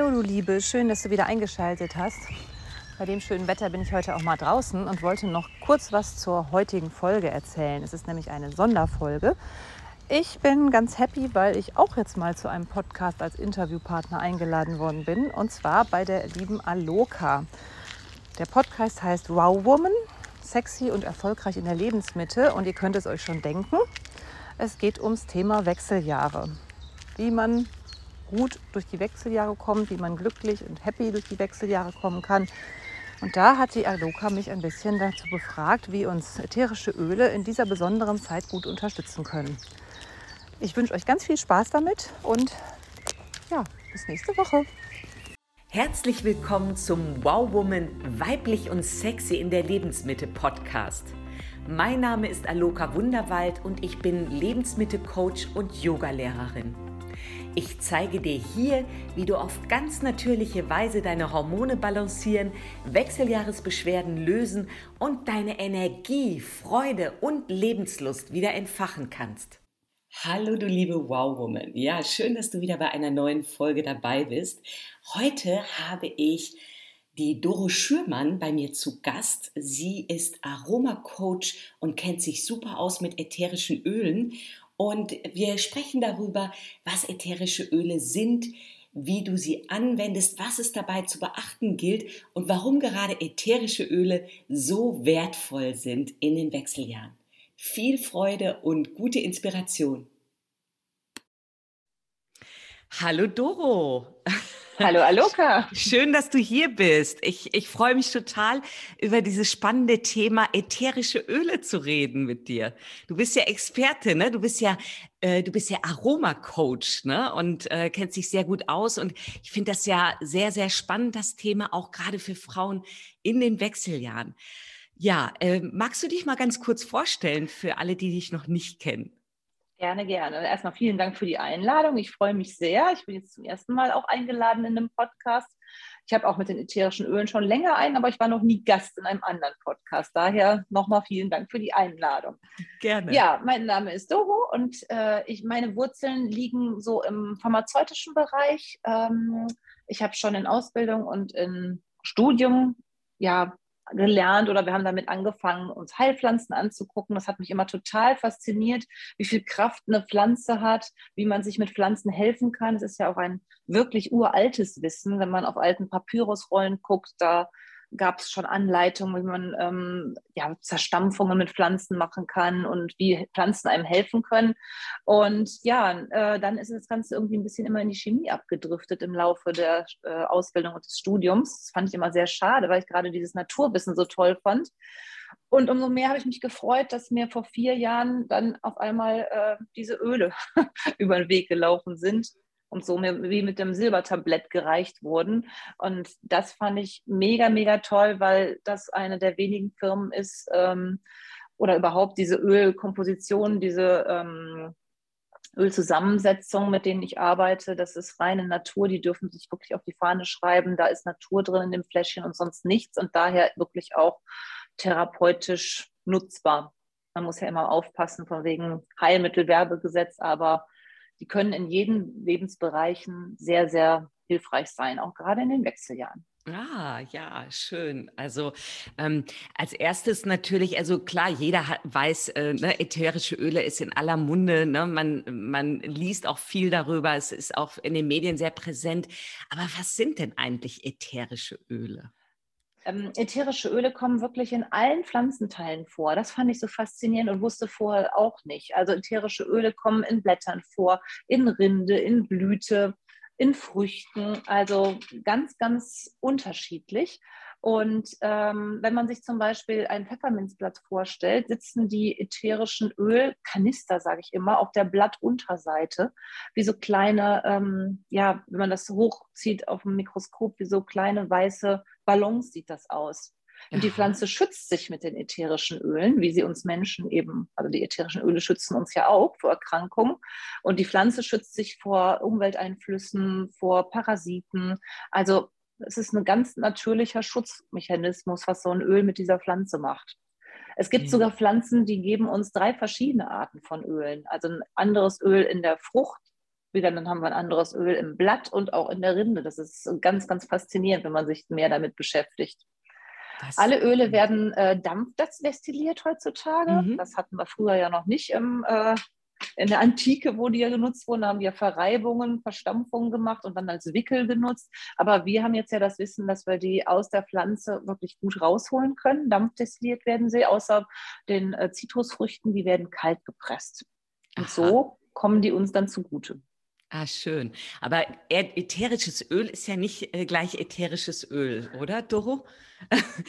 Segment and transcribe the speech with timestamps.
[0.00, 2.16] Hallo du Liebe, schön, dass du wieder eingeschaltet hast.
[2.98, 6.16] Bei dem schönen Wetter bin ich heute auch mal draußen und wollte noch kurz was
[6.16, 7.82] zur heutigen Folge erzählen.
[7.82, 9.36] Es ist nämlich eine Sonderfolge.
[10.08, 14.78] Ich bin ganz happy, weil ich auch jetzt mal zu einem Podcast als Interviewpartner eingeladen
[14.78, 17.44] worden bin und zwar bei der lieben Aloka.
[18.38, 19.92] Der Podcast heißt Wow Woman,
[20.40, 23.76] sexy und erfolgreich in der Lebensmitte und ihr könnt es euch schon denken.
[24.56, 26.48] Es geht ums Thema Wechseljahre.
[27.18, 27.66] Wie man
[28.30, 32.46] gut durch die Wechseljahre kommt, wie man glücklich und happy durch die Wechseljahre kommen kann.
[33.20, 37.44] Und da hat die Aloka mich ein bisschen dazu befragt, wie uns ätherische Öle in
[37.44, 39.58] dieser besonderen Zeit gut unterstützen können.
[40.58, 42.52] Ich wünsche euch ganz viel Spaß damit und
[43.50, 44.64] ja, bis nächste Woche.
[45.68, 51.04] Herzlich willkommen zum Wow Woman Weiblich und Sexy in der Lebensmitte Podcast.
[51.68, 56.74] Mein Name ist Aloka Wunderwald und ich bin Lebensmittelcoach und Yogalehrerin.
[57.56, 58.84] Ich zeige dir hier,
[59.16, 62.52] wie du auf ganz natürliche Weise deine Hormone balancieren,
[62.84, 64.68] Wechseljahresbeschwerden lösen
[65.00, 69.60] und deine Energie, Freude und Lebenslust wieder entfachen kannst.
[70.22, 71.72] Hallo du liebe Wow Woman.
[71.74, 74.64] Ja, schön, dass du wieder bei einer neuen Folge dabei bist.
[75.14, 76.56] Heute habe ich
[77.18, 79.50] die Doro Schürmann bei mir zu Gast.
[79.56, 84.34] Sie ist Aromacoach und kennt sich super aus mit ätherischen Ölen
[84.80, 86.54] und wir sprechen darüber,
[86.84, 88.46] was ätherische Öle sind,
[88.94, 94.26] wie du sie anwendest, was es dabei zu beachten gilt und warum gerade ätherische Öle
[94.48, 97.12] so wertvoll sind in den Wechseljahren.
[97.56, 100.06] Viel Freude und gute Inspiration.
[103.02, 104.06] Hallo Doro.
[104.82, 105.68] Hallo Aloka.
[105.74, 107.18] Schön, dass du hier bist.
[107.20, 108.62] Ich, ich freue mich total,
[108.98, 112.74] über dieses spannende Thema ätherische Öle zu reden mit dir.
[113.06, 114.30] Du bist ja Experte, ne?
[114.30, 114.78] Du bist ja,
[115.20, 117.30] äh, du bist ja Aromacoach, ne?
[117.34, 118.96] Und äh, kennst dich sehr gut aus.
[118.96, 122.82] Und ich finde das ja sehr, sehr spannend, das Thema, auch gerade für Frauen
[123.22, 124.34] in den Wechseljahren.
[124.96, 128.80] Ja, äh, magst du dich mal ganz kurz vorstellen für alle, die dich noch nicht
[128.80, 129.19] kennen?
[129.80, 130.46] Gerne, gerne.
[130.46, 131.96] Erstmal vielen Dank für die Einladung.
[131.96, 132.90] Ich freue mich sehr.
[132.92, 135.50] Ich bin jetzt zum ersten Mal auch eingeladen in einem Podcast.
[136.06, 138.62] Ich habe auch mit den ätherischen Ölen schon länger ein, aber ich war noch nie
[138.62, 140.10] Gast in einem anderen Podcast.
[140.12, 142.36] Daher nochmal vielen Dank für die Einladung.
[142.80, 143.14] Gerne.
[143.14, 148.78] Ja, mein Name ist Doro und äh, ich, meine Wurzeln liegen so im pharmazeutischen Bereich.
[148.84, 149.46] Ähm,
[149.86, 152.76] ich habe schon in Ausbildung und in Studium
[153.20, 153.54] ja,
[153.92, 157.14] gelernt oder wir haben damit angefangen, uns Heilpflanzen anzugucken.
[157.14, 158.84] Das hat mich immer total fasziniert,
[159.18, 162.76] wie viel Kraft eine Pflanze hat, wie man sich mit Pflanzen helfen kann.
[162.76, 167.48] Es ist ja auch ein wirklich uraltes Wissen, wenn man auf alten Papyrusrollen guckt, da
[167.96, 173.28] gab es schon Anleitungen, wie man ähm, ja, Zerstampfungen mit Pflanzen machen kann und wie
[173.34, 174.54] Pflanzen einem helfen können.
[175.04, 179.02] Und ja, äh, dann ist das Ganze irgendwie ein bisschen immer in die Chemie abgedriftet
[179.02, 181.64] im Laufe der äh, Ausbildung und des Studiums.
[181.64, 184.68] Das fand ich immer sehr schade, weil ich gerade dieses Naturwissen so toll fand.
[185.48, 189.28] Und umso mehr habe ich mich gefreut, dass mir vor vier Jahren dann auf einmal
[189.30, 190.32] äh, diese Öle
[190.98, 192.28] über den Weg gelaufen sind
[192.70, 195.48] und so wie mit dem Silbertablett gereicht wurden.
[195.76, 201.00] Und das fand ich mega, mega toll, weil das eine der wenigen Firmen ist ähm,
[201.56, 204.74] oder überhaupt diese Ölkomposition, diese ähm,
[205.56, 208.86] Ölzusammensetzung, mit denen ich arbeite, das ist reine Natur.
[208.88, 210.76] Die dürfen sich wirklich auf die Fahne schreiben.
[210.76, 214.20] Da ist Natur drin in dem Fläschchen und sonst nichts und daher wirklich auch
[214.76, 216.72] therapeutisch nutzbar.
[217.14, 220.66] Man muss ja immer aufpassen von wegen Heilmittelwerbegesetz, aber
[221.20, 226.24] die können in jeden Lebensbereichen sehr, sehr hilfreich sein, auch gerade in den Wechseljahren.
[226.46, 228.10] Ah, ja, schön.
[228.16, 228.52] Also
[228.96, 229.24] ähm,
[229.54, 234.16] als erstes natürlich, also klar, jeder hat, weiß, äh, ne, ätherische Öle ist in aller
[234.16, 234.64] Munde.
[234.64, 234.86] Ne?
[234.86, 237.14] Man, man liest auch viel darüber.
[237.14, 239.06] Es ist auch in den Medien sehr präsent.
[239.50, 242.10] Aber was sind denn eigentlich ätherische Öle?
[242.84, 246.14] Ähm, ätherische Öle kommen wirklich in allen Pflanzenteilen vor.
[246.14, 248.74] Das fand ich so faszinierend und wusste vorher auch nicht.
[248.74, 252.94] Also ätherische Öle kommen in Blättern vor, in Rinde, in Blüte,
[253.36, 257.20] in Früchten, also ganz, ganz unterschiedlich.
[257.60, 264.20] Und ähm, wenn man sich zum Beispiel ein Pfefferminzblatt vorstellt, sitzen die ätherischen Ölkanister, sage
[264.20, 266.12] ich immer, auf der Blattunterseite,
[266.54, 271.28] wie so kleine, ähm, ja, wenn man das hochzieht auf dem Mikroskop, wie so kleine
[271.28, 273.34] weiße Ballons sieht das aus.
[273.70, 277.70] Und die Pflanze schützt sich mit den ätherischen Ölen, wie sie uns Menschen eben, also
[277.70, 280.16] die ätherischen Öle schützen uns ja auch vor Erkrankungen.
[280.62, 284.78] Und die Pflanze schützt sich vor Umwelteinflüssen, vor Parasiten.
[285.10, 285.50] Also
[285.86, 290.16] es ist ein ganz natürlicher Schutzmechanismus, was so ein Öl mit dieser Pflanze macht.
[290.76, 291.10] Es gibt ja.
[291.10, 294.24] sogar Pflanzen, die geben uns drei verschiedene Arten von Ölen.
[294.26, 296.20] Also ein anderes Öl in der Frucht,
[296.72, 299.42] wieder dann haben wir ein anderes Öl im Blatt und auch in der Rinde.
[299.42, 302.64] Das ist ganz, ganz faszinierend, wenn man sich mehr damit beschäftigt.
[303.40, 306.82] Das Alle Öle werden äh, dampfdestilliert heutzutage.
[306.82, 306.98] Mhm.
[306.98, 308.94] Das hatten wir früher ja noch nicht im äh,
[309.56, 313.56] in der Antike, wo die ja genutzt wurden, haben die ja Verreibungen, Verstampfungen gemacht und
[313.56, 314.70] dann als Wickel genutzt.
[314.96, 318.40] Aber wir haben jetzt ja das Wissen, dass wir die aus der Pflanze wirklich gut
[318.40, 319.30] rausholen können.
[319.30, 320.86] Dampfdestilliert werden sie, außer
[321.28, 323.86] den äh, Zitrusfrüchten, die werden kalt gepresst.
[324.36, 324.50] Und Aha.
[324.50, 326.40] so kommen die uns dann zugute.
[326.90, 327.52] Ah, schön.
[327.80, 332.44] Aber ätherisches Öl ist ja nicht äh, gleich ätherisches Öl, oder, Doro?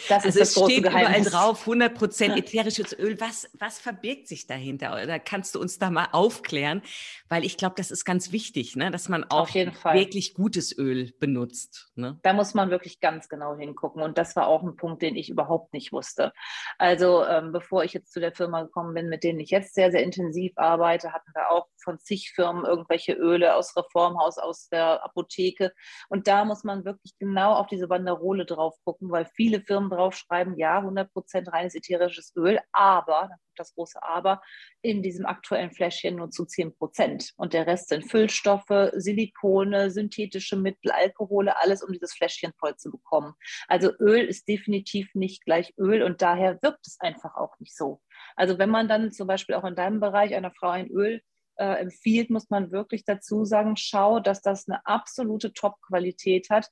[0.07, 1.27] Das also es steht Geheimnis.
[1.27, 3.19] überall drauf, 100% ätherisches Öl.
[3.19, 4.93] Was, was verbirgt sich dahinter?
[4.93, 6.81] Oder kannst du uns da mal aufklären?
[7.29, 8.91] Weil ich glaube, das ist ganz wichtig, ne?
[8.91, 11.91] dass man auch wirklich gutes Öl benutzt.
[11.95, 12.19] Ne?
[12.23, 14.01] Da muss man wirklich ganz genau hingucken.
[14.01, 16.33] Und das war auch ein Punkt, den ich überhaupt nicht wusste.
[16.77, 19.91] Also ähm, bevor ich jetzt zu der Firma gekommen bin, mit denen ich jetzt sehr,
[19.91, 25.03] sehr intensiv arbeite, hatten wir auch von zig Firmen irgendwelche Öle aus Reformhaus, aus der
[25.03, 25.73] Apotheke.
[26.09, 29.89] Und da muss man wirklich genau auf diese Banderole drauf gucken, weil viele viele Firmen
[29.89, 34.39] draufschreiben, ja, 100% reines ätherisches Öl, aber, das große Aber,
[34.83, 37.31] in diesem aktuellen Fläschchen nur zu 10%.
[37.37, 42.91] Und der Rest sind Füllstoffe, Silikone, synthetische Mittel, Alkohole, alles, um dieses Fläschchen voll zu
[42.91, 43.33] bekommen.
[43.67, 47.99] Also Öl ist definitiv nicht gleich Öl und daher wirkt es einfach auch nicht so.
[48.35, 51.21] Also wenn man dann zum Beispiel auch in deinem Bereich einer Frau ein Öl
[51.55, 56.69] äh, empfiehlt, muss man wirklich dazu sagen, schau, dass das eine absolute Top-Qualität hat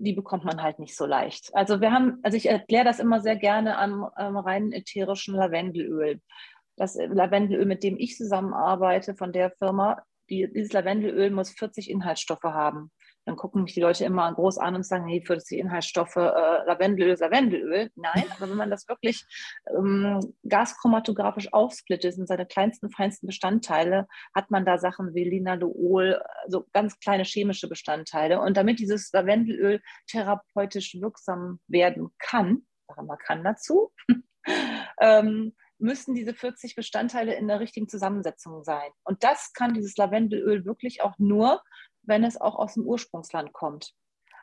[0.00, 1.50] die bekommt man halt nicht so leicht.
[1.54, 6.20] Also wir haben, also ich erkläre das immer sehr gerne am, am reinen ätherischen Lavendelöl.
[6.76, 12.42] Das Lavendelöl, mit dem ich zusammenarbeite von der Firma, die, dieses Lavendelöl muss 40 Inhaltsstoffe
[12.42, 12.90] haben.
[13.30, 17.16] Dann gucken mich die Leute immer groß an und sagen, hey, 40 Inhaltsstoffe, äh, Lavendelöl,
[17.16, 17.88] Lavendelöl.
[17.94, 19.24] Nein, aber wenn man das wirklich
[19.68, 20.18] ähm,
[20.48, 26.98] gaschromatografisch aufsplittet in seine kleinsten, feinsten Bestandteile, hat man da Sachen wie Linalool, so ganz
[26.98, 28.40] kleine chemische Bestandteile.
[28.40, 33.92] Und damit dieses Lavendelöl therapeutisch wirksam werden kann, sagen wir kann dazu,
[35.00, 38.90] ähm, müssen diese 40 Bestandteile in der richtigen Zusammensetzung sein.
[39.04, 41.62] Und das kann dieses Lavendelöl wirklich auch nur,
[42.10, 43.94] wenn es auch aus dem Ursprungsland kommt.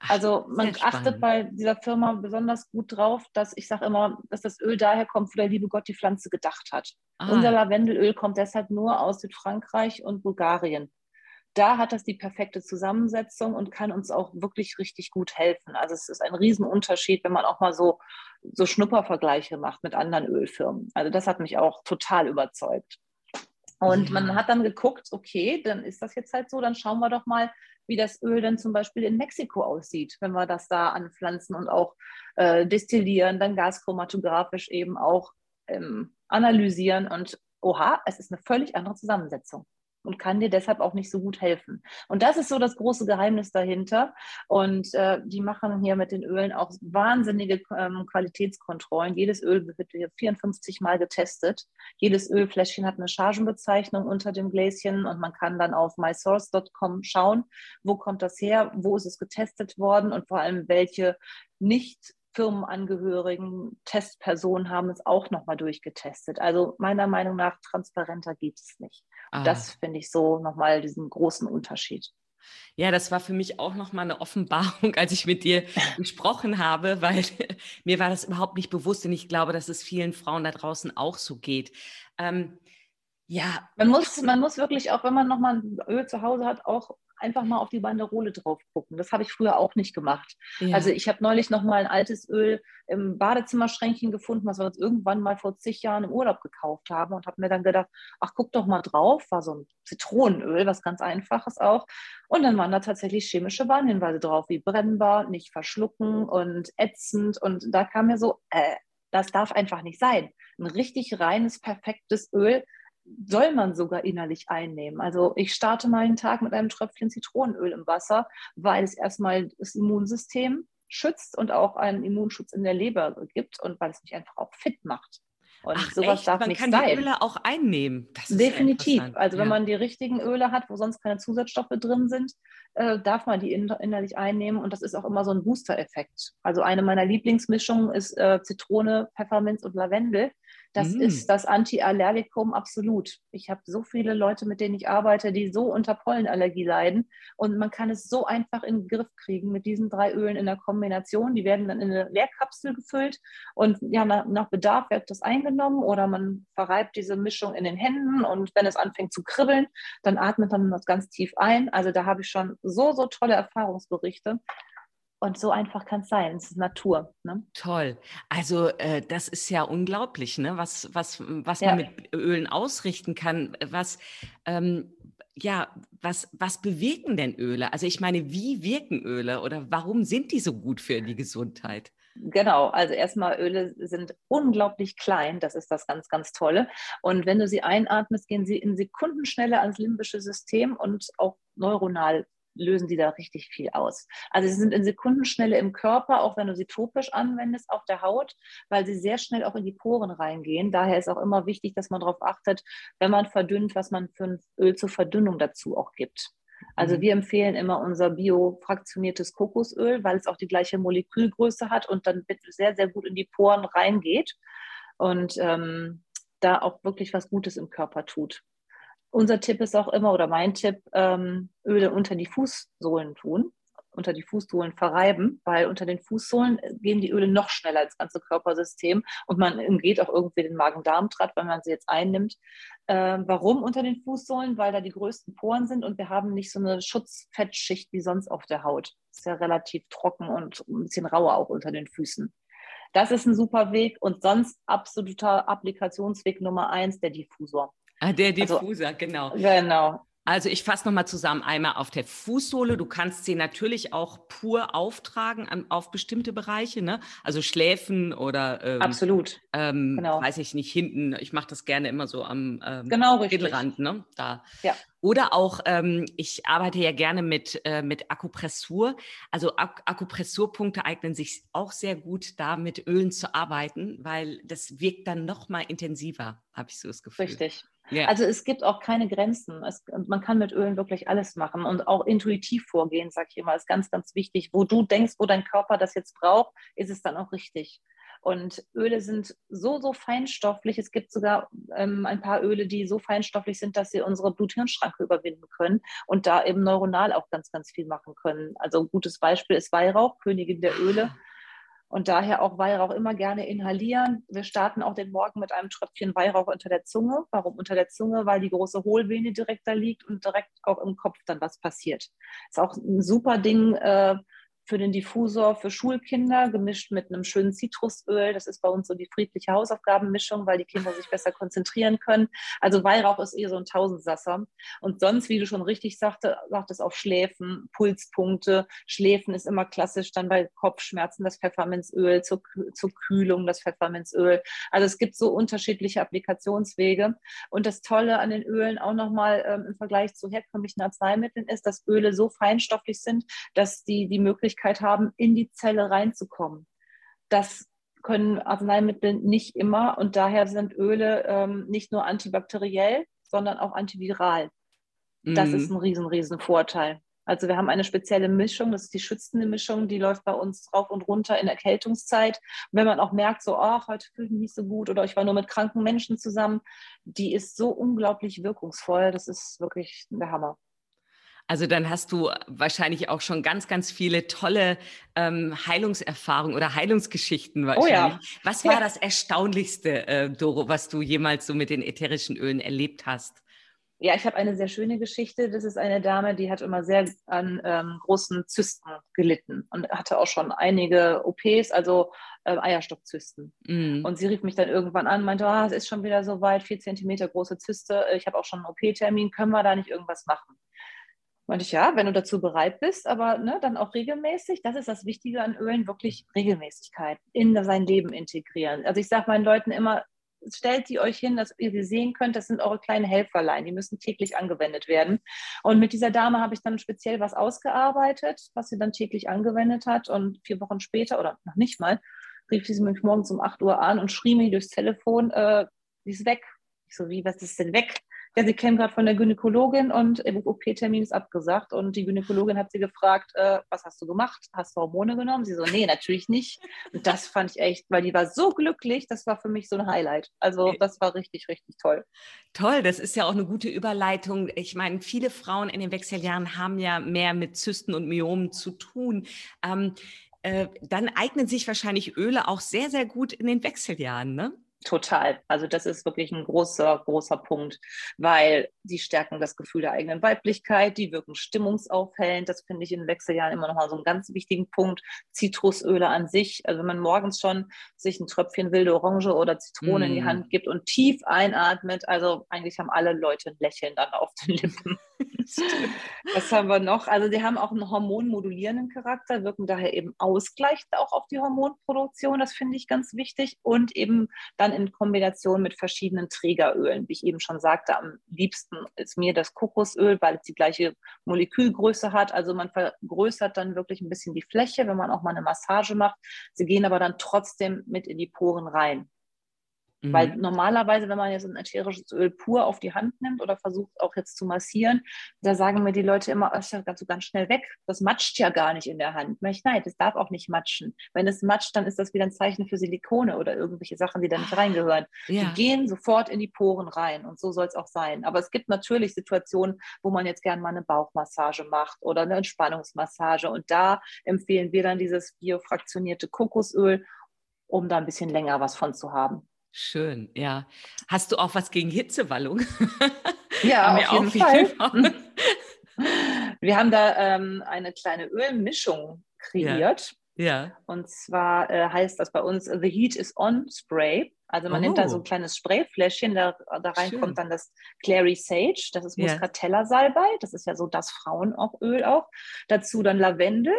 [0.08, 4.60] Also man achtet bei dieser Firma besonders gut drauf, dass ich sage immer, dass das
[4.60, 6.94] Öl daher kommt, wo der liebe Gott die Pflanze gedacht hat.
[7.18, 7.32] Ah.
[7.32, 10.92] Unser Lavendelöl kommt deshalb nur aus Südfrankreich und Bulgarien.
[11.56, 15.76] Da hat das die perfekte Zusammensetzung und kann uns auch wirklich richtig gut helfen.
[15.76, 18.00] Also es ist ein Riesenunterschied, wenn man auch mal so,
[18.44, 20.92] so Schnuppervergleiche macht mit anderen Ölfirmen.
[20.94, 23.00] Also das hat mich auch total überzeugt.
[23.80, 27.10] Und man hat dann geguckt, okay, dann ist das jetzt halt so, dann schauen wir
[27.10, 27.52] doch mal,
[27.88, 31.70] wie das Öl dann zum Beispiel in Mexiko aussieht, wenn wir das da anpflanzen und
[31.70, 31.96] auch
[32.36, 35.32] äh, destillieren, dann gaschromatografisch eben auch
[35.68, 39.66] ähm, analysieren und oha, es ist eine völlig andere Zusammensetzung
[40.08, 41.84] und kann dir deshalb auch nicht so gut helfen.
[42.08, 44.14] Und das ist so das große Geheimnis dahinter.
[44.48, 49.16] Und äh, die machen hier mit den Ölen auch wahnsinnige ähm, Qualitätskontrollen.
[49.16, 51.66] Jedes Öl wird hier 54 Mal getestet.
[51.98, 57.44] Jedes Ölfläschchen hat eine Chargenbezeichnung unter dem Gläschen und man kann dann auf mysource.com schauen,
[57.84, 61.18] wo kommt das her, wo ist es getestet worden und vor allem welche
[61.60, 66.40] nicht Firmenangehörigen, Testpersonen haben es auch nochmal durchgetestet.
[66.40, 69.04] Also meiner Meinung nach transparenter geht es nicht.
[69.32, 69.44] Ah.
[69.44, 72.08] Das finde ich so nochmal diesen großen Unterschied.
[72.76, 75.64] Ja, das war für mich auch nochmal eine Offenbarung, als ich mit dir
[75.98, 77.26] gesprochen habe, weil
[77.86, 80.96] mir war das überhaupt nicht bewusst und ich glaube, dass es vielen Frauen da draußen
[80.96, 81.72] auch so geht.
[82.20, 82.60] Ähm,
[83.28, 83.70] ja.
[83.76, 86.92] Man muss, man muss wirklich auch, wenn man nochmal ein Öl zu Hause hat, auch
[87.20, 88.98] einfach mal auf die Banderole drauf gucken.
[88.98, 90.36] Das habe ich früher auch nicht gemacht.
[90.60, 90.76] Ja.
[90.76, 94.78] Also ich habe neulich noch mal ein altes Öl im Badezimmerschränkchen gefunden, was wir uns
[94.78, 97.88] irgendwann mal vor zig Jahren im Urlaub gekauft haben und habe mir dann gedacht,
[98.20, 101.86] ach guck doch mal drauf, war so ein Zitronenöl, was ganz einfaches auch.
[102.28, 107.42] Und dann waren da tatsächlich chemische Warnhinweise drauf, wie brennbar, nicht verschlucken und ätzend.
[107.42, 108.76] Und da kam mir so, äh,
[109.12, 110.30] das darf einfach nicht sein.
[110.60, 112.64] Ein richtig reines, perfektes Öl
[113.26, 115.02] soll man sogar innerlich einnehmen.
[115.02, 119.76] Also ich starte meinen Tag mit einem Tröpfchen Zitronenöl im Wasser, weil es erstmal das
[119.76, 124.38] Immunsystem schützt und auch einen Immunschutz in der Leber gibt und weil es mich einfach
[124.38, 125.22] auch fit macht.
[125.64, 126.28] Und Ach, sowas echt?
[126.28, 126.88] darf man nicht kann sein.
[126.88, 128.08] die Öle auch einnehmen.
[128.30, 129.04] Definitiv.
[129.16, 129.50] Also wenn ja.
[129.50, 132.32] man die richtigen Öle hat, wo sonst keine Zusatzstoffe drin sind,
[132.76, 136.34] äh, darf man die innerlich einnehmen und das ist auch immer so ein Booster-Effekt.
[136.44, 140.32] Also eine meiner Lieblingsmischungen ist äh, Zitrone, Pfefferminz und Lavendel.
[140.78, 141.02] Das mm.
[141.02, 143.18] ist das Antiallergikum absolut.
[143.32, 147.10] Ich habe so viele Leute, mit denen ich arbeite, die so unter Pollenallergie leiden.
[147.36, 150.46] Und man kann es so einfach in den Griff kriegen mit diesen drei Ölen in
[150.46, 151.34] der Kombination.
[151.34, 153.18] Die werden dann in eine Leerkapsel gefüllt
[153.56, 157.76] und ja, nach, nach Bedarf wird das eingenommen oder man verreibt diese Mischung in den
[157.76, 159.66] Händen und wenn es anfängt zu kribbeln,
[160.04, 161.70] dann atmet man das ganz tief ein.
[161.70, 164.40] Also da habe ich schon so, so tolle Erfahrungsberichte.
[165.20, 166.36] Und so einfach kann es sein.
[166.36, 167.14] Es ist Natur.
[167.24, 167.44] Ne?
[167.54, 167.98] Toll.
[168.30, 170.58] Also äh, das ist ja unglaublich, ne?
[170.58, 171.70] was, was, was ja.
[171.70, 173.58] man mit Ölen ausrichten kann.
[173.66, 173.98] Was,
[174.46, 174.94] ähm,
[175.36, 175.70] ja,
[176.02, 177.74] was, was bewegen denn Öle?
[177.74, 181.92] Also ich meine, wie wirken Öle oder warum sind die so gut für die Gesundheit?
[182.16, 186.68] Genau, also erstmal Öle sind unglaublich klein, das ist das ganz, ganz Tolle.
[187.02, 192.26] Und wenn du sie einatmest, gehen sie in Sekundenschnelle ans limbische System und auch neuronal
[192.58, 194.08] lösen die da richtig viel aus.
[194.32, 198.02] Also sie sind in Sekundenschnelle im Körper, auch wenn du sie topisch anwendest auf der
[198.02, 198.36] Haut,
[198.70, 200.72] weil sie sehr schnell auch in die Poren reingehen.
[200.72, 202.64] Daher ist auch immer wichtig, dass man darauf achtet,
[203.00, 206.32] wenn man verdünnt, was man für ein Öl zur Verdünnung dazu auch gibt.
[206.76, 207.02] Also mhm.
[207.02, 212.26] wir empfehlen immer unser biofraktioniertes Kokosöl, weil es auch die gleiche Molekülgröße hat und dann
[212.50, 214.36] sehr, sehr gut in die Poren reingeht
[214.98, 216.04] und ähm,
[216.40, 218.44] da auch wirklich was Gutes im Körper tut.
[219.12, 223.52] Unser Tipp ist auch immer, oder mein Tipp, ähm, Öle unter die Fußsohlen tun,
[223.92, 228.20] unter die Fußsohlen verreiben, weil unter den Fußsohlen gehen die Öle noch schneller ins ganze
[228.20, 232.36] Körpersystem und man umgeht auch irgendwie den Magen-Darm-Trakt, wenn man sie jetzt einnimmt.
[232.88, 234.58] Ähm, warum unter den Fußsohlen?
[234.58, 238.30] Weil da die größten Poren sind und wir haben nicht so eine Schutzfettschicht wie sonst
[238.30, 238.94] auf der Haut.
[239.12, 242.32] Ist ja relativ trocken und ein bisschen rauer auch unter den Füßen.
[242.94, 247.74] Das ist ein super Weg und sonst absoluter Applikationsweg Nummer eins, der Diffusor.
[248.00, 249.32] Ah, der also Diffuser, also, genau.
[249.32, 250.08] Genau.
[250.28, 251.42] Also ich fasse nochmal zusammen.
[251.42, 252.76] Einmal auf der Fußsohle.
[252.76, 257.00] Du kannst sie natürlich auch pur auftragen an, auf bestimmte Bereiche, ne?
[257.24, 259.40] Also Schläfen oder ähm, absolut.
[259.54, 260.22] Ähm, genau.
[260.22, 261.16] Weiß ich nicht hinten.
[261.22, 264.04] Ich mache das gerne immer so am ähm, genau, Mittelrand, ne?
[264.18, 264.44] Da.
[264.64, 264.76] Ja.
[265.00, 268.98] Oder auch, ähm, ich arbeite ja gerne mit, äh, mit Akupressur.
[269.32, 274.82] Also Ak Akupressurpunkte eignen sich auch sehr gut, da mit Ölen zu arbeiten, weil das
[274.82, 277.28] wirkt dann noch mal intensiver, habe ich so das Gefühl.
[277.28, 277.64] Richtig.
[277.92, 278.08] Yeah.
[278.08, 279.64] Also es gibt auch keine Grenzen.
[279.64, 283.56] Es, man kann mit Ölen wirklich alles machen und auch intuitiv vorgehen, sage ich immer,
[283.56, 284.50] ist ganz, ganz wichtig.
[284.52, 287.82] Wo du denkst, wo dein Körper das jetzt braucht, ist es dann auch richtig.
[288.22, 290.78] Und Öle sind so, so feinstofflich.
[290.78, 295.04] Es gibt sogar ähm, ein paar Öle, die so feinstofflich sind, dass sie unsere Blut-Hirn-Schranke
[295.04, 298.56] überwinden können und da eben neuronal auch ganz, ganz viel machen können.
[298.58, 301.16] Also ein gutes Beispiel ist Weihrauch, Königin der Öle.
[301.90, 304.26] Und daher auch Weihrauch immer gerne inhalieren.
[304.28, 307.24] Wir starten auch den Morgen mit einem Tröpfchen Weihrauch unter der Zunge.
[307.32, 308.26] Warum unter der Zunge?
[308.26, 312.10] Weil die große Hohlvene direkt da liegt und direkt auch im Kopf dann was passiert.
[312.50, 314.16] Ist auch ein super Ding, äh,
[314.68, 318.34] für den Diffusor für Schulkinder, gemischt mit einem schönen Zitrusöl.
[318.34, 322.28] Das ist bei uns so die friedliche Hausaufgabenmischung, weil die Kinder sich besser konzentrieren können.
[322.60, 324.46] Also Weihrauch ist eher so ein Tausendsasser.
[324.82, 328.68] Und sonst, wie du schon richtig sagte, sagt es auf Schläfen, Pulspunkte.
[328.86, 332.42] Schläfen ist immer klassisch, dann bei Kopfschmerzen das Pfefferminzöl, zur,
[332.74, 334.42] zur Kühlung das Pfefferminzöl.
[334.72, 337.16] Also es gibt so unterschiedliche Applikationswege.
[337.50, 341.66] Und das Tolle an den Ölen auch nochmal ähm, im Vergleich zu herkömmlichen Arzneimitteln ist,
[341.66, 346.68] dass Öle so feinstofflich sind, dass die die Möglichkeit Möglichkeit haben, in die Zelle reinzukommen.
[347.30, 347.68] Das
[348.02, 354.50] können Arzneimittel nicht immer und daher sind Öle ähm, nicht nur antibakteriell, sondern auch antiviral.
[355.24, 355.56] Das mhm.
[355.56, 357.02] ist ein riesen, riesen Vorteil.
[357.26, 360.70] Also wir haben eine spezielle Mischung, das ist die schützende Mischung, die läuft bei uns
[360.74, 362.40] rauf und runter in Erkältungszeit.
[362.72, 365.04] Und wenn man auch merkt, so, ach, heute fühle ich mich nicht so gut oder
[365.04, 366.62] ich war nur mit kranken Menschen zusammen,
[367.04, 369.12] die ist so unglaublich wirkungsvoll.
[369.12, 370.58] Das ist wirklich der Hammer.
[371.48, 374.78] Also dann hast du wahrscheinlich auch schon ganz, ganz viele tolle
[375.16, 377.94] ähm, Heilungserfahrungen oder Heilungsgeschichten wahrscheinlich.
[377.94, 378.20] Oh ja.
[378.44, 378.80] Was war ja.
[378.82, 383.42] das Erstaunlichste, äh, Doro, was du jemals so mit den ätherischen Ölen erlebt hast?
[384.00, 385.50] Ja, ich habe eine sehr schöne Geschichte.
[385.50, 390.20] Das ist eine Dame, die hat immer sehr an ähm, großen Zysten gelitten und hatte
[390.20, 392.12] auch schon einige OPs, also
[392.44, 393.54] äh, Eierstockzysten.
[393.66, 394.06] Mm.
[394.06, 396.62] Und sie rief mich dann irgendwann an, meinte, oh, es ist schon wieder so weit,
[396.62, 398.06] vier Zentimeter große Zyste.
[398.16, 400.58] Ich habe auch schon einen OP-Termin, können wir da nicht irgendwas machen?
[401.48, 404.62] Meinte ich, ja, wenn du dazu bereit bist, aber ne, dann auch regelmäßig.
[404.64, 408.86] Das ist das Wichtige an Ölen, wirklich Regelmäßigkeit in sein Leben integrieren.
[408.86, 410.04] Also ich sage meinen Leuten immer,
[410.54, 412.36] stellt die euch hin, dass ihr sie sehen könnt.
[412.36, 413.66] Das sind eure kleinen Helferlein.
[413.66, 415.20] Die müssen täglich angewendet werden.
[415.64, 419.86] Und mit dieser Dame habe ich dann speziell was ausgearbeitet, was sie dann täglich angewendet
[419.86, 420.10] hat.
[420.10, 422.00] Und vier Wochen später oder noch nicht mal,
[422.52, 425.66] rief sie mich morgens um 8 Uhr an und schrie mir durchs Telefon, äh,
[426.06, 426.44] die ist weg.
[426.90, 428.02] Ich so, wie, was ist denn weg?
[428.38, 431.74] Ja, sie käme gerade von der Gynäkologin und im OP-Termin ist abgesagt.
[431.74, 434.46] Und die Gynäkologin hat sie gefragt, äh, was hast du gemacht?
[434.54, 435.44] Hast du Hormone genommen?
[435.44, 436.60] Sie so, nee, natürlich nicht.
[436.94, 439.76] Und das fand ich echt, weil die war so glücklich, das war für mich so
[439.76, 440.30] ein Highlight.
[440.40, 442.06] Also das war richtig, richtig toll.
[442.54, 444.52] Toll, das ist ja auch eine gute Überleitung.
[444.54, 448.70] Ich meine, viele Frauen in den Wechseljahren haben ja mehr mit Zysten und Myomen zu
[448.70, 449.26] tun.
[449.66, 449.96] Ähm,
[450.44, 454.54] äh, dann eignen sich wahrscheinlich Öle auch sehr, sehr gut in den Wechseljahren, ne?
[454.86, 455.42] Total.
[455.48, 457.80] Also das ist wirklich ein großer, großer Punkt,
[458.18, 462.48] weil sie stärken das Gefühl der eigenen Weiblichkeit, die wirken stimmungsaufhellend.
[462.48, 465.02] Das finde ich in Wechseljahren immer noch mal so einen ganz wichtigen Punkt.
[465.32, 467.66] Zitrusöle an sich, also wenn man morgens schon
[467.96, 470.10] sich ein Tröpfchen wilde Orange oder Zitrone mm.
[470.10, 470.26] in die mm.
[470.26, 474.56] Hand gibt und tief einatmet, also eigentlich haben alle Leute ein Lächeln dann auf den
[474.58, 474.98] Lippen.
[476.34, 477.08] Was haben wir noch?
[477.08, 482.40] Also die haben auch einen hormonmodulierenden Charakter, wirken daher eben ausgleichend auch auf die Hormonproduktion.
[482.40, 483.58] Das finde ich ganz wichtig.
[483.62, 484.28] Und eben
[484.58, 487.08] dann in Kombination mit verschiedenen Trägerölen.
[487.08, 490.94] Wie ich eben schon sagte, am liebsten ist mir das Kokosöl, weil es die gleiche
[491.26, 492.34] Molekülgröße hat.
[492.34, 495.96] Also man vergrößert dann wirklich ein bisschen die Fläche, wenn man auch mal eine Massage
[495.96, 496.18] macht.
[496.54, 499.10] Sie gehen aber dann trotzdem mit in die Poren rein.
[500.02, 500.14] Mhm.
[500.14, 503.92] Weil normalerweise, wenn man jetzt ein ätherisches Öl pur auf die Hand nimmt oder versucht
[504.00, 505.02] auch jetzt zu massieren,
[505.42, 507.64] da sagen mir die Leute immer, das ist ja ganz, ganz schnell weg.
[507.88, 509.40] Das matscht ja gar nicht in der Hand.
[509.48, 510.96] Ich, nein, das darf auch nicht matschen.
[511.14, 514.30] Wenn es matscht, dann ist das wieder ein Zeichen für Silikone oder irgendwelche Sachen, die
[514.30, 515.06] da nicht reingehören.
[515.28, 515.46] Ja.
[515.46, 518.24] Die gehen sofort in die Poren rein und so soll es auch sein.
[518.24, 522.36] Aber es gibt natürlich Situationen, wo man jetzt gerne mal eine Bauchmassage macht oder eine
[522.36, 527.06] Entspannungsmassage und da empfehlen wir dann dieses biofraktionierte Kokosöl,
[527.68, 529.48] um da ein bisschen länger was von zu haben.
[529.80, 530.68] Schön, ja.
[531.08, 532.62] Hast du auch was gegen Hitzewallung?
[533.64, 534.72] Ja, auf jeden Fall.
[536.62, 540.14] Wir haben da ähm, eine kleine Ölmischung kreiert.
[540.36, 540.46] Ja.
[540.46, 540.78] ja.
[540.86, 544.32] Und zwar äh, heißt das bei uns The Heat is On Spray.
[544.48, 544.82] Also man oh.
[544.82, 545.24] nimmt da so ein oh.
[545.24, 547.22] kleines Sprayfläschchen, da, da rein Schön.
[547.22, 552.04] kommt dann das Clary Sage, das ist Muscatella Salbei, das ist ja so das Frauenöl
[552.04, 552.28] auch.
[552.68, 553.76] Dazu dann Lavendel,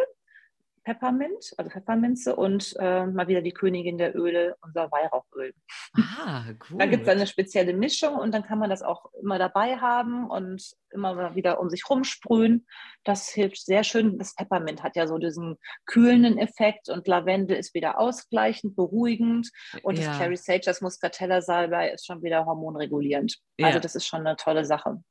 [0.89, 5.53] Peppermint, also Pfefferminze und äh, mal wieder die Königin der Öle, unser Weihrauchöl.
[5.93, 6.81] Ah, gut.
[6.81, 10.27] Da gibt es eine spezielle Mischung und dann kann man das auch immer dabei haben
[10.27, 12.65] und immer wieder um sich rumsprühen.
[13.03, 14.17] Das hilft sehr schön.
[14.17, 19.51] Das Peppermint hat ja so diesen kühlenden Effekt und Lavendel ist wieder ausgleichend, beruhigend
[19.83, 20.07] und ja.
[20.07, 23.37] das Clary Sage, das Muscatella Salbei ist schon wieder hormonregulierend.
[23.59, 23.67] Ja.
[23.67, 25.03] Also das ist schon eine tolle Sache.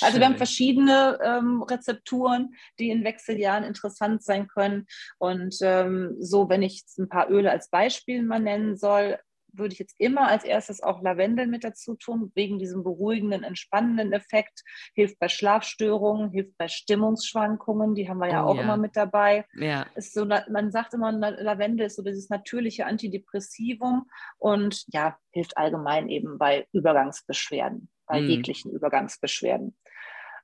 [0.00, 4.86] Also wir haben verschiedene ähm, Rezepturen, die in Wechseljahren interessant sein können.
[5.18, 9.18] Und ähm, so, wenn ich ein paar Öle als Beispiel mal nennen soll,
[9.52, 14.12] würde ich jetzt immer als erstes auch Lavendel mit dazu tun, wegen diesem beruhigenden, entspannenden
[14.12, 14.62] Effekt.
[14.94, 18.62] Hilft bei Schlafstörungen, hilft bei Stimmungsschwankungen, die haben wir ja oh, auch ja.
[18.62, 19.44] immer mit dabei.
[19.54, 19.86] Ja.
[19.94, 26.08] Ist so, man sagt immer, Lavendel ist so dieses natürliche Antidepressivum und ja, hilft allgemein
[26.08, 28.28] eben bei Übergangsbeschwerden bei mhm.
[28.28, 29.76] jeglichen Übergangsbeschwerden.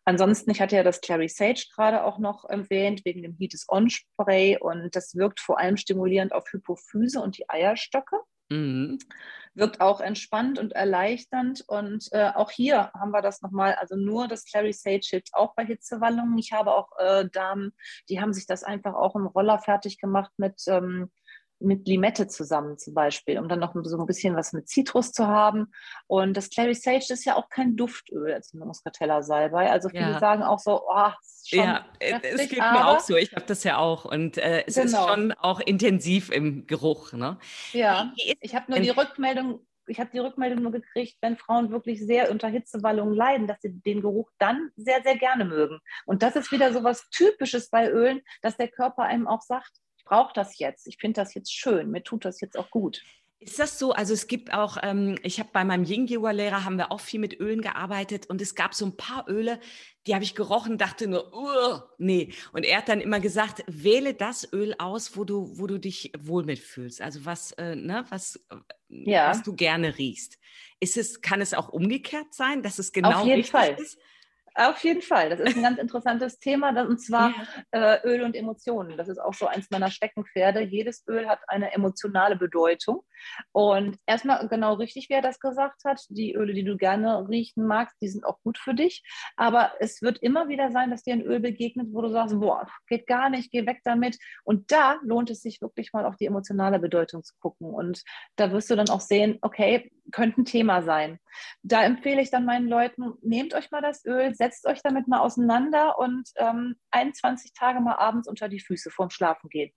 [0.04, 3.66] Ansonsten, ich hatte ja das Clary Sage gerade auch noch erwähnt, wegen dem Heat is
[3.68, 8.16] On Spray und das wirkt vor allem stimulierend auf Hypophyse und die Eierstöcke.
[8.48, 9.00] Mhm.
[9.54, 11.64] Wirkt auch entspannt und erleichternd.
[11.66, 15.56] Und äh, auch hier haben wir das nochmal, also nur das Clary Sage hilft auch
[15.56, 16.38] bei Hitzewallungen.
[16.38, 17.72] Ich habe auch äh, Damen,
[18.08, 21.10] die haben sich das einfach auch im Roller fertig gemacht mit ähm,
[21.58, 25.26] mit Limette zusammen zum Beispiel, um dann noch so ein bisschen was mit Zitrus zu
[25.26, 25.72] haben.
[26.06, 29.70] Und das Clary Sage ist ja auch kein Duftöl als Muscatella Salbei.
[29.70, 30.20] Also viele ja.
[30.20, 31.10] sagen auch so, oh,
[31.46, 33.16] schon ja, es geht mir auch so.
[33.16, 34.86] Ich habe das ja auch und äh, es genau.
[34.86, 37.12] ist schon auch intensiv im Geruch.
[37.12, 37.38] Ne?
[37.72, 42.04] Ja, ich habe nur die Rückmeldung ich habe die Rückmeldung nur gekriegt, wenn Frauen wirklich
[42.04, 45.78] sehr unter Hitzewallungen leiden, dass sie den Geruch dann sehr, sehr gerne mögen.
[46.06, 49.70] Und das ist wieder so was Typisches bei Ölen, dass der Körper einem auch sagt,
[50.06, 53.02] brauche das jetzt, ich finde das jetzt schön, mir tut das jetzt auch gut.
[53.38, 53.92] Ist das so?
[53.92, 57.38] Also es gibt auch, ähm, ich habe bei meinem Yin-Yoga-Lehrer haben wir auch viel mit
[57.38, 59.60] Ölen gearbeitet und es gab so ein paar Öle,
[60.06, 62.32] die habe ich gerochen, dachte nur, nee.
[62.52, 66.12] Und er hat dann immer gesagt, wähle das Öl aus, wo du, wo du dich
[66.18, 67.02] wohl mitfühlst.
[67.02, 68.40] Also was, äh, ne, was,
[68.88, 69.28] ja.
[69.28, 70.38] was du gerne riechst.
[70.80, 73.76] Ist es, kann es auch umgekehrt sein, dass es genau Auf jeden Fall.
[73.78, 73.98] ist?
[74.58, 75.28] Auf jeden Fall.
[75.28, 77.34] Das ist ein ganz interessantes Thema, und zwar
[77.74, 77.94] ja.
[77.94, 78.96] äh, Öl und Emotionen.
[78.96, 80.60] Das ist auch so eins meiner Steckenpferde.
[80.60, 83.02] Jedes Öl hat eine emotionale Bedeutung.
[83.52, 86.00] Und erstmal genau richtig, wie er das gesagt hat.
[86.08, 89.02] Die Öle, die du gerne riechen magst, die sind auch gut für dich.
[89.36, 92.66] Aber es wird immer wieder sein, dass dir ein Öl begegnet, wo du sagst, boah,
[92.88, 94.16] geht gar nicht, geh weg damit.
[94.42, 97.74] Und da lohnt es sich wirklich mal auf die emotionale Bedeutung zu gucken.
[97.74, 98.04] Und
[98.36, 101.18] da wirst du dann auch sehen, okay, könnte ein Thema sein.
[101.62, 105.20] Da empfehle ich dann meinen Leuten, nehmt euch mal das Öl, setzt euch damit mal
[105.20, 109.72] auseinander und ähm, 21 Tage mal abends unter die Füße vorm Schlafen gehen.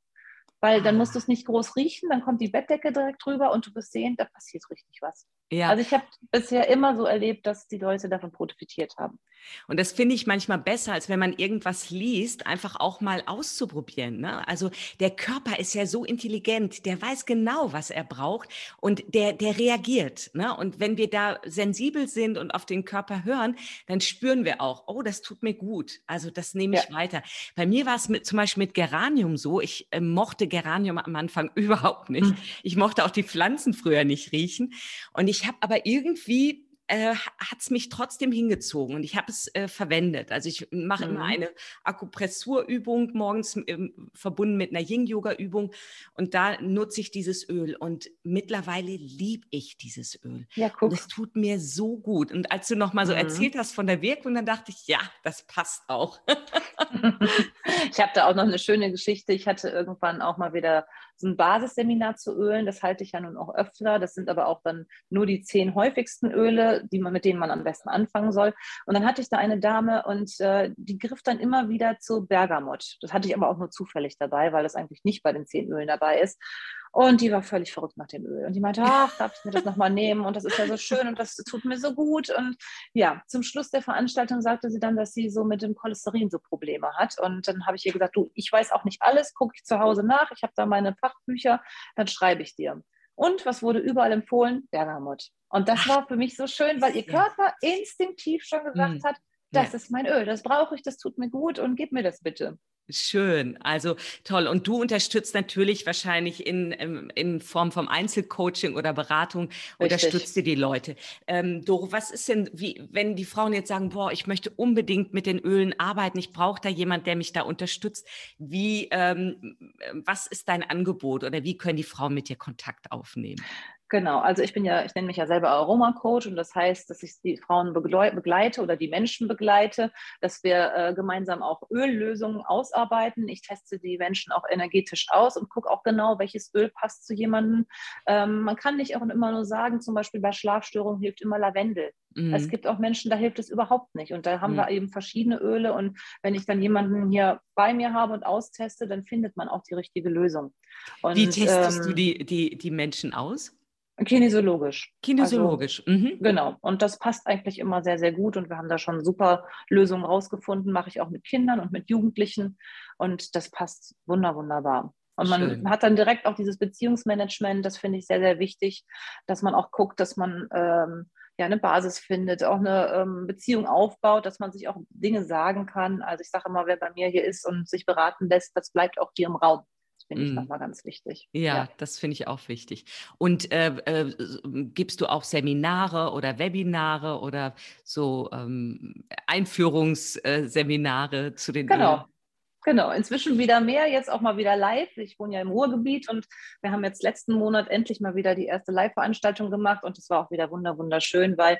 [0.61, 3.65] Weil dann musst du es nicht groß riechen, dann kommt die Bettdecke direkt drüber und
[3.65, 5.25] du wirst sehen, da passiert richtig was.
[5.51, 5.69] Ja.
[5.69, 9.19] Also ich habe bisher immer so erlebt, dass die Leute davon profitiert haben.
[9.67, 14.19] Und das finde ich manchmal besser, als wenn man irgendwas liest, einfach auch mal auszuprobieren.
[14.19, 14.47] Ne?
[14.47, 18.49] Also der Körper ist ja so intelligent, der weiß genau, was er braucht
[18.79, 20.31] und der, der reagiert.
[20.33, 20.55] Ne?
[20.55, 23.55] Und wenn wir da sensibel sind und auf den Körper hören,
[23.87, 25.99] dann spüren wir auch, oh, das tut mir gut.
[26.07, 26.95] Also das nehme ich ja.
[26.95, 27.23] weiter.
[27.55, 31.15] Bei mir war es mit, zum Beispiel mit Geranium so, ich äh, mochte Geranium am
[31.15, 32.27] Anfang überhaupt nicht.
[32.27, 32.37] Mhm.
[32.63, 34.73] Ich mochte auch die Pflanzen früher nicht riechen.
[35.13, 39.53] Und ich habe aber irgendwie äh, hat es mich trotzdem hingezogen und ich habe es
[39.53, 40.31] äh, verwendet.
[40.31, 41.15] Also ich mache mhm.
[41.15, 41.49] immer eine
[41.83, 45.71] Akupressurübung morgens äh, verbunden mit einer Yin-Yoga-Übung
[46.15, 50.47] und da nutze ich dieses Öl und mittlerweile liebe ich dieses Öl.
[50.55, 50.89] Ja, guck.
[50.89, 52.31] Und es tut mir so gut.
[52.31, 53.19] Und als du noch mal so mhm.
[53.19, 56.19] erzählt hast von der Wirkung, dann dachte ich, ja, das passt auch.
[57.91, 59.33] ich habe da auch noch eine schöne Geschichte.
[59.33, 60.87] Ich hatte irgendwann auch mal wieder
[61.19, 62.65] so ein Basisseminar zu Ölen.
[62.65, 63.99] Das halte ich ja nun auch öfter.
[63.99, 67.51] Das sind aber auch dann nur die zehn häufigsten Öle, die man, mit denen man
[67.51, 68.53] am besten anfangen soll.
[68.85, 72.25] Und dann hatte ich da eine Dame und äh, die griff dann immer wieder zu
[72.25, 72.97] Bergamot.
[73.01, 75.71] Das hatte ich aber auch nur zufällig dabei, weil das eigentlich nicht bei den zehn
[75.71, 76.41] Ölen dabei ist.
[76.91, 78.45] Und die war völlig verrückt nach dem Öl.
[78.45, 80.25] Und die meinte, ach, darf ich mir das nochmal nehmen?
[80.25, 82.29] Und das ist ja so schön und das tut mir so gut.
[82.29, 82.57] Und
[82.93, 86.39] ja, zum Schluss der Veranstaltung sagte sie dann, dass sie so mit dem Cholesterin so
[86.39, 87.19] Probleme hat.
[87.19, 89.79] Und dann habe ich ihr gesagt, du, ich weiß auch nicht alles, gucke ich zu
[89.79, 91.61] Hause nach, ich habe da meine Fachbücher,
[91.95, 92.81] dann schreibe ich dir.
[93.15, 94.67] Und was wurde überall empfohlen?
[94.71, 95.29] Bergamot.
[95.49, 99.03] Und das war für mich so schön, weil ihr Körper instinktiv schon gesagt hm.
[99.03, 99.17] hat,
[99.51, 102.21] das ist mein Öl, das brauche ich, das tut mir gut und gib mir das
[102.21, 102.57] bitte.
[102.89, 104.47] Schön, also toll.
[104.47, 109.75] Und du unterstützt natürlich wahrscheinlich in, ähm, in Form vom Einzelcoaching oder Beratung, Richtig.
[109.77, 110.95] unterstützt dir die Leute.
[111.27, 115.13] Ähm, Doro, was ist denn, wie, wenn die Frauen jetzt sagen, boah, ich möchte unbedingt
[115.13, 118.07] mit den Ölen arbeiten, ich brauche da jemand, der mich da unterstützt.
[118.39, 119.57] Wie, ähm,
[120.05, 123.43] was ist dein Angebot oder wie können die Frauen mit dir Kontakt aufnehmen?
[123.89, 127.01] Genau, also ich bin ja, ich nenne mich ja selber Aromacoach und das heißt, dass
[127.01, 133.27] ich die Frauen begleite oder die Menschen begleite, dass wir äh, gemeinsam auch Öllösungen ausarbeiten.
[133.27, 137.15] Ich teste die Menschen auch energetisch aus und gucke auch genau, welches Öl passt zu
[137.15, 137.65] jemandem.
[138.05, 141.91] Ähm, man kann nicht auch immer nur sagen, zum Beispiel bei Schlafstörungen hilft immer Lavendel.
[142.13, 142.33] Mhm.
[142.33, 144.13] Es gibt auch Menschen, da hilft es überhaupt nicht.
[144.13, 144.57] Und da haben mhm.
[144.57, 145.73] wir eben verschiedene Öle.
[145.73, 149.63] Und wenn ich dann jemanden hier bei mir habe und austeste, dann findet man auch
[149.63, 150.53] die richtige Lösung.
[151.01, 153.58] Und, Wie testest ähm, du die, die, die Menschen aus?
[154.05, 154.93] Kinesiologisch.
[155.01, 155.83] Kinesiologisch.
[155.85, 156.19] Also, mhm.
[156.21, 156.55] Genau.
[156.61, 158.37] Und das passt eigentlich immer sehr, sehr gut.
[158.37, 160.71] Und wir haben da schon super Lösungen rausgefunden.
[160.71, 162.57] Mache ich auch mit Kindern und mit Jugendlichen.
[162.97, 164.93] Und das passt wunder, wunderbar.
[165.15, 165.69] Und man Schön.
[165.69, 167.65] hat dann direkt auch dieses Beziehungsmanagement.
[167.65, 168.85] Das finde ich sehr, sehr wichtig,
[169.27, 173.65] dass man auch guckt, dass man ähm, ja eine Basis findet, auch eine ähm, Beziehung
[173.65, 176.01] aufbaut, dass man sich auch Dinge sagen kann.
[176.01, 178.99] Also ich sage immer, wer bei mir hier ist und sich beraten lässt, das bleibt
[178.99, 179.61] auch dir im Raum
[180.09, 180.35] finde ich mm.
[180.35, 181.29] nochmal ganz wichtig.
[181.31, 181.69] Ja, ja.
[181.77, 182.83] das finde ich auch wichtig.
[183.17, 184.13] Und äh, äh,
[184.73, 191.93] gibst du auch Seminare oder Webinare oder so ähm, Einführungsseminare zu den Genau.
[191.93, 192.03] Ölen?
[192.65, 194.89] Genau, inzwischen wieder mehr, jetzt auch mal wieder live.
[194.97, 196.27] Ich wohne ja im Ruhrgebiet und
[196.61, 200.25] wir haben jetzt letzten Monat endlich mal wieder die erste Live-Veranstaltung gemacht und es war
[200.25, 201.57] auch wieder wunderschön, weil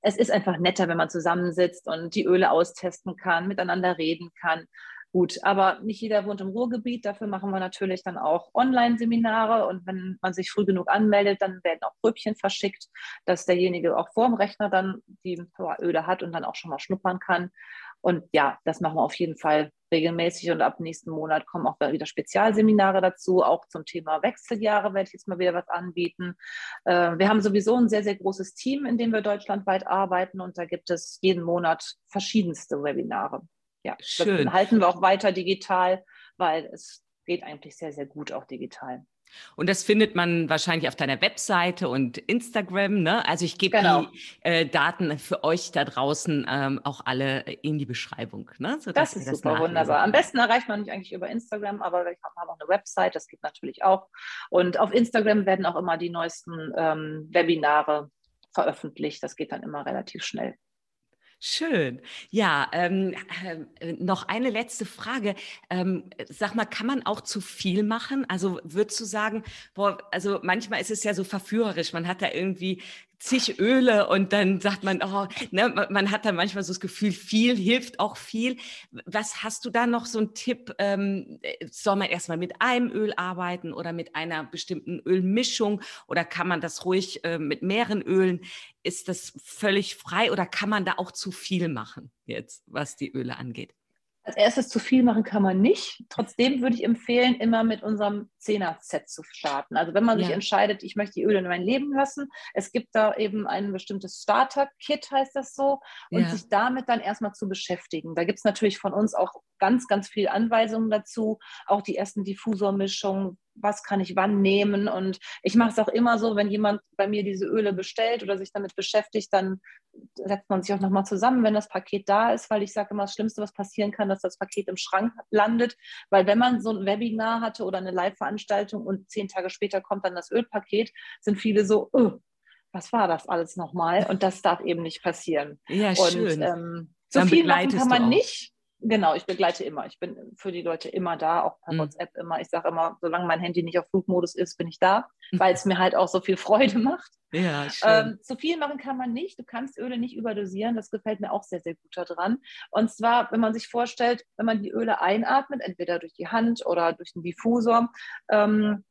[0.00, 4.66] es ist einfach netter, wenn man zusammensitzt und die Öle austesten kann, miteinander reden kann.
[5.12, 7.04] Gut, aber nicht jeder wohnt im Ruhrgebiet.
[7.04, 9.66] Dafür machen wir natürlich dann auch Online-Seminare.
[9.66, 12.88] Und wenn man sich früh genug anmeldet, dann werden auch Pröbchen verschickt,
[13.26, 15.44] dass derjenige auch vor dem Rechner dann die
[15.80, 17.50] Öle hat und dann auch schon mal schnuppern kann.
[18.00, 20.50] Und ja, das machen wir auf jeden Fall regelmäßig.
[20.50, 23.42] Und ab nächsten Monat kommen auch wieder Spezialseminare dazu.
[23.42, 26.36] Auch zum Thema Wechseljahre werde ich jetzt mal wieder was anbieten.
[26.86, 30.40] Äh, wir haben sowieso ein sehr, sehr großes Team, in dem wir deutschlandweit arbeiten.
[30.40, 33.42] Und da gibt es jeden Monat verschiedenste Webinare
[33.84, 34.44] ja, Schön.
[34.44, 36.04] das halten wir auch weiter digital,
[36.36, 39.04] weil es geht eigentlich sehr, sehr gut auch digital.
[39.56, 43.02] Und das findet man wahrscheinlich auf deiner Webseite und Instagram.
[43.02, 43.26] Ne?
[43.26, 44.02] Also ich gebe genau.
[44.02, 48.50] die äh, Daten für euch da draußen ähm, auch alle in die Beschreibung.
[48.58, 48.78] Ne?
[48.94, 50.00] das ist das super, wunderbar.
[50.00, 53.26] Am besten erreicht man mich eigentlich über Instagram, aber wir haben auch eine Website, das
[53.26, 54.08] geht natürlich auch.
[54.50, 58.10] Und auf Instagram werden auch immer die neuesten ähm, Webinare
[58.52, 59.22] veröffentlicht.
[59.22, 60.56] Das geht dann immer relativ schnell.
[61.44, 62.00] Schön.
[62.30, 63.16] Ja, ähm,
[63.80, 65.34] äh, noch eine letzte Frage.
[65.70, 68.24] Ähm, sag mal, kann man auch zu viel machen?
[68.28, 69.42] Also würdest du sagen,
[69.74, 71.92] boah, also manchmal ist es ja so verführerisch.
[71.92, 72.80] Man hat da irgendwie
[73.22, 77.12] zig Öle und dann sagt man, oh, ne, man hat dann manchmal so das Gefühl,
[77.12, 78.56] viel hilft auch viel.
[79.04, 80.74] Was hast du da noch so einen Tipp?
[80.78, 81.38] Ähm,
[81.70, 86.60] soll man erstmal mit einem Öl arbeiten oder mit einer bestimmten Ölmischung oder kann man
[86.60, 88.40] das ruhig äh, mit mehreren Ölen?
[88.82, 93.12] Ist das völlig frei oder kann man da auch zu viel machen jetzt, was die
[93.12, 93.72] Öle angeht?
[94.24, 96.04] Als erstes zu viel machen kann man nicht.
[96.08, 99.76] Trotzdem würde ich empfehlen, immer mit unserem Zehner-Set zu starten.
[99.76, 100.26] Also wenn man ja.
[100.26, 103.72] sich entscheidet, ich möchte die Öle in mein Leben lassen, es gibt da eben ein
[103.72, 105.80] bestimmtes Starter-Kit, heißt das so,
[106.10, 106.28] und ja.
[106.28, 108.14] sich damit dann erstmal zu beschäftigen.
[108.14, 112.24] Da gibt es natürlich von uns auch ganz, ganz viel Anweisungen dazu, auch die ersten
[112.24, 114.88] Diffusormischungen, was kann ich wann nehmen.
[114.88, 118.38] Und ich mache es auch immer so, wenn jemand bei mir diese Öle bestellt oder
[118.38, 119.60] sich damit beschäftigt, dann
[120.14, 123.04] setzt man sich auch nochmal zusammen, wenn das Paket da ist, weil ich sage immer,
[123.04, 125.76] das Schlimmste, was passieren kann, dass das Paket im Schrank landet.
[126.10, 130.04] Weil wenn man so ein Webinar hatte oder eine Live-Veranstaltung und zehn Tage später kommt
[130.04, 132.12] dann das Ölpaket, sind viele so, oh,
[132.72, 134.06] was war das alles nochmal?
[134.08, 135.60] Und das darf eben nicht passieren.
[135.68, 136.42] Ja, und, schön.
[136.42, 138.52] Ähm, so viel machen kann man nicht.
[138.84, 139.86] Genau, ich begleite immer.
[139.86, 141.78] Ich bin für die Leute immer da, auch per mhm.
[141.78, 142.40] WhatsApp immer.
[142.40, 145.64] Ich sage immer, solange mein Handy nicht auf Flugmodus ist, bin ich da, weil es
[145.64, 147.10] mir halt auch so viel Freude macht.
[147.34, 147.66] Ja.
[147.86, 149.38] Ähm, zu viel machen kann man nicht.
[149.38, 150.76] Du kannst Öle nicht überdosieren.
[150.76, 152.36] Das gefällt mir auch sehr, sehr gut daran.
[152.70, 156.66] Und zwar, wenn man sich vorstellt, wenn man die Öle einatmet, entweder durch die Hand
[156.66, 157.90] oder durch den Diffusor,
[158.30, 158.84] ähm,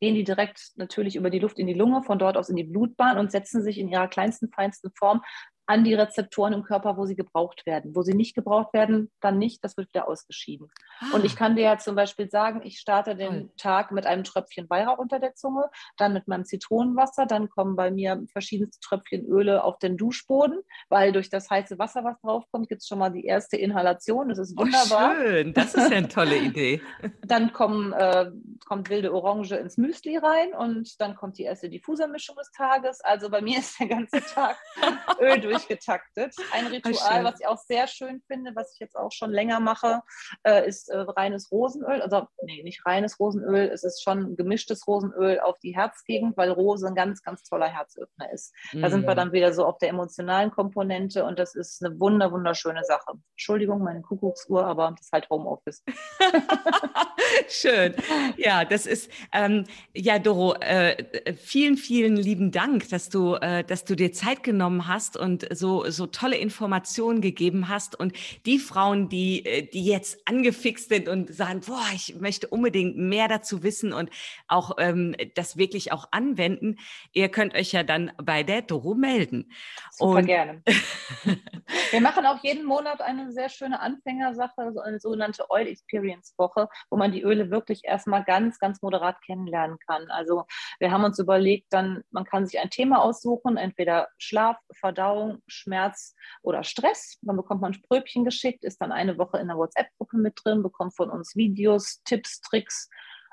[0.00, 2.64] gehen die direkt natürlich über die Luft in die Lunge, von dort aus in die
[2.64, 5.22] Blutbahn und setzen sich in ihrer kleinsten, feinsten Form
[5.68, 7.94] an die Rezeptoren im Körper, wo sie gebraucht werden.
[7.94, 10.70] Wo sie nicht gebraucht werden, dann nicht, das wird wieder ausgeschieden.
[10.98, 11.14] Ah.
[11.14, 13.50] Und ich kann dir ja zum Beispiel sagen, ich starte den Toll.
[13.58, 17.90] Tag mit einem Tröpfchen Weihrauch unter der Zunge, dann mit meinem Zitronenwasser, dann kommen bei
[17.90, 22.80] mir verschiedenste Tröpfchen Öle auf den Duschboden, weil durch das heiße Wasser, was draufkommt, gibt
[22.80, 24.30] es schon mal die erste Inhalation.
[24.30, 25.16] Das ist wunderbar.
[25.18, 26.80] Oh, schön, das ist ja eine tolle Idee.
[27.20, 28.30] dann kommen, äh,
[28.66, 33.02] kommt wilde Orange ins Müsli rein und dann kommt die erste Diffusermischung des Tages.
[33.02, 34.56] Also bei mir ist der ganze Tag
[35.20, 36.34] Öl durch durchgetaktet.
[36.52, 40.02] Ein Ritual, was ich auch sehr schön finde, was ich jetzt auch schon länger mache,
[40.44, 42.00] äh, ist äh, reines Rosenöl.
[42.02, 46.86] Also, nee, nicht reines Rosenöl, es ist schon gemischtes Rosenöl auf die Herzgegend, weil Rose
[46.86, 48.54] ein ganz, ganz toller Herzöffner ist.
[48.72, 49.16] Da sind wir mhm.
[49.16, 53.12] dann wieder so auf der emotionalen Komponente und das ist eine wunder, wunderschöne Sache.
[53.32, 55.82] Entschuldigung, meine Kuckucksuhr, aber das ist halt Homeoffice.
[57.48, 57.94] Schön.
[58.36, 63.84] Ja, das ist, ähm, ja, Doro, äh, vielen, vielen lieben Dank, dass du, äh, dass
[63.84, 67.98] du dir Zeit genommen hast und so, so tolle Informationen gegeben hast.
[67.98, 68.12] Und
[68.46, 73.28] die Frauen, die, äh, die jetzt angefixt sind und sagen, boah, ich möchte unbedingt mehr
[73.28, 74.10] dazu wissen und
[74.46, 76.76] auch ähm, das wirklich auch anwenden,
[77.12, 79.50] ihr könnt euch ja dann bei der Doro melden.
[79.92, 80.62] Super und gerne.
[81.90, 86.68] Wir machen auch jeden Monat eine sehr schöne Anfängersache, so eine sogenannte Oil Experience Woche,
[86.90, 90.10] wo man die Öle wirklich erstmal ganz, ganz moderat kennenlernen kann.
[90.10, 90.44] Also
[90.78, 96.14] wir haben uns überlegt, dann, man kann sich ein Thema aussuchen, entweder Schlaf, Verdauung, Schmerz
[96.42, 97.18] oder Stress.
[97.22, 100.62] Dann bekommt man ein Spröbchen geschickt, ist dann eine Woche in der WhatsApp-Gruppe mit drin,
[100.62, 102.88] bekommt von uns Videos, Tipps, Tricks.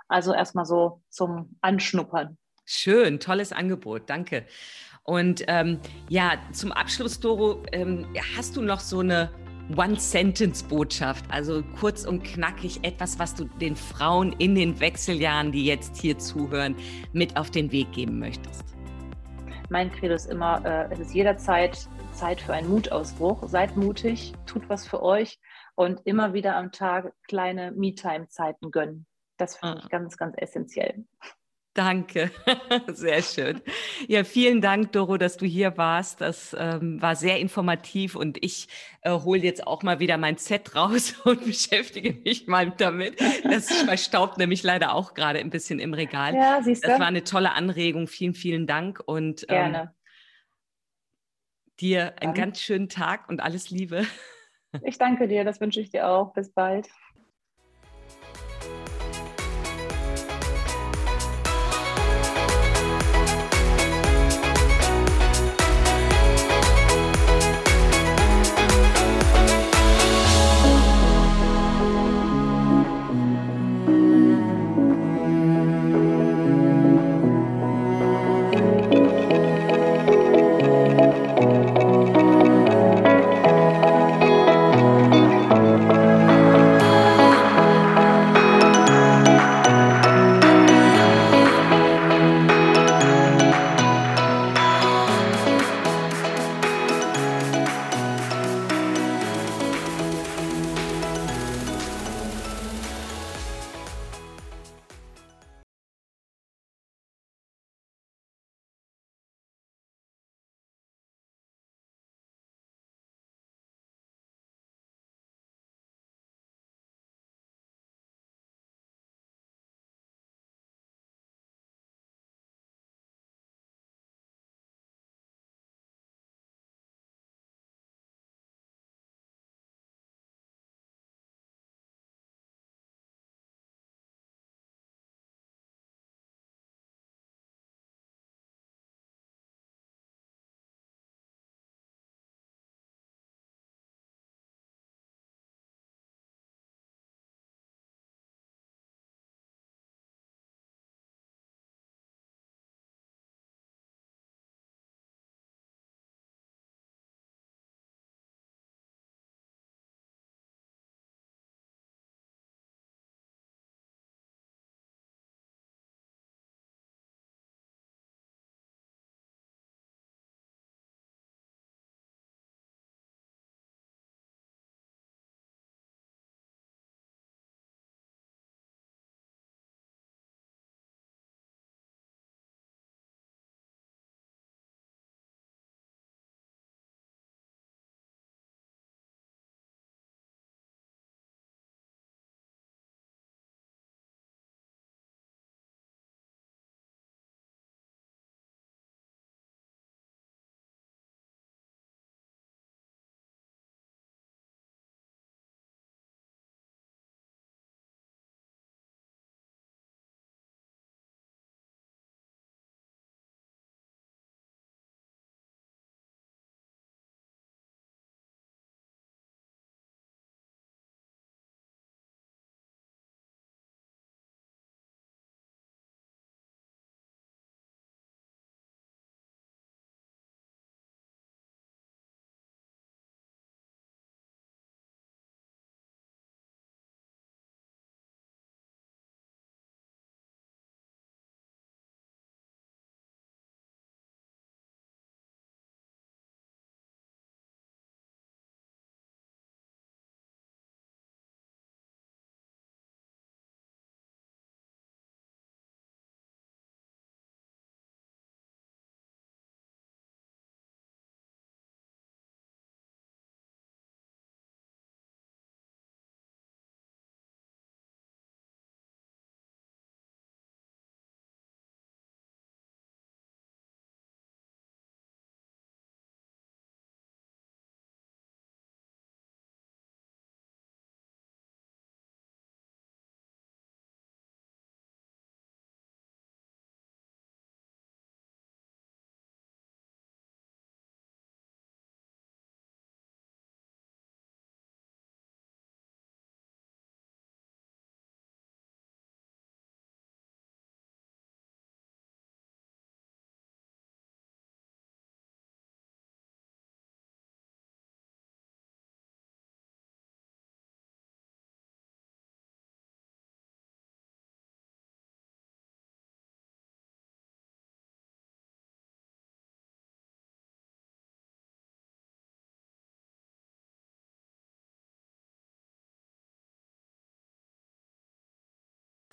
[0.07, 2.37] Also erstmal so zum Anschnuppern.
[2.65, 4.45] Schön, tolles Angebot, danke.
[5.03, 9.31] Und ähm, ja, zum Abschluss, Doro, ähm, hast du noch so eine
[9.75, 15.97] One-Sentence-Botschaft, also kurz und knackig etwas, was du den Frauen in den Wechseljahren, die jetzt
[15.97, 16.75] hier zuhören,
[17.13, 18.74] mit auf den Weg geben möchtest?
[19.69, 23.47] Mein Credo ist immer, äh, es ist jederzeit Zeit für einen Mutausbruch.
[23.47, 25.39] Seid mutig, tut was für euch
[25.75, 29.07] und immer wieder am Tag kleine Me-Time-Zeiten gönnen.
[29.37, 29.81] Das finde ah.
[29.83, 31.05] ich ganz, ganz essentiell.
[31.75, 32.31] Danke,
[32.87, 33.61] sehr schön.
[34.07, 36.21] Ja, vielen Dank, Doro, dass du hier warst.
[36.21, 38.69] Das ähm, war sehr informativ und ich
[39.01, 43.19] äh, hole jetzt auch mal wieder mein Set raus und beschäftige mich mal damit.
[43.43, 46.33] Das verstaubt nämlich leider auch gerade ein bisschen im Regal.
[46.33, 46.87] Ja, siehst du.
[46.87, 48.07] Das war eine tolle Anregung.
[48.07, 49.95] Vielen, vielen Dank und ähm, Gerne.
[51.81, 52.45] dir einen Dann.
[52.45, 54.05] ganz schönen Tag und alles Liebe.
[54.81, 56.31] Ich danke dir, das wünsche ich dir auch.
[56.33, 56.87] Bis bald.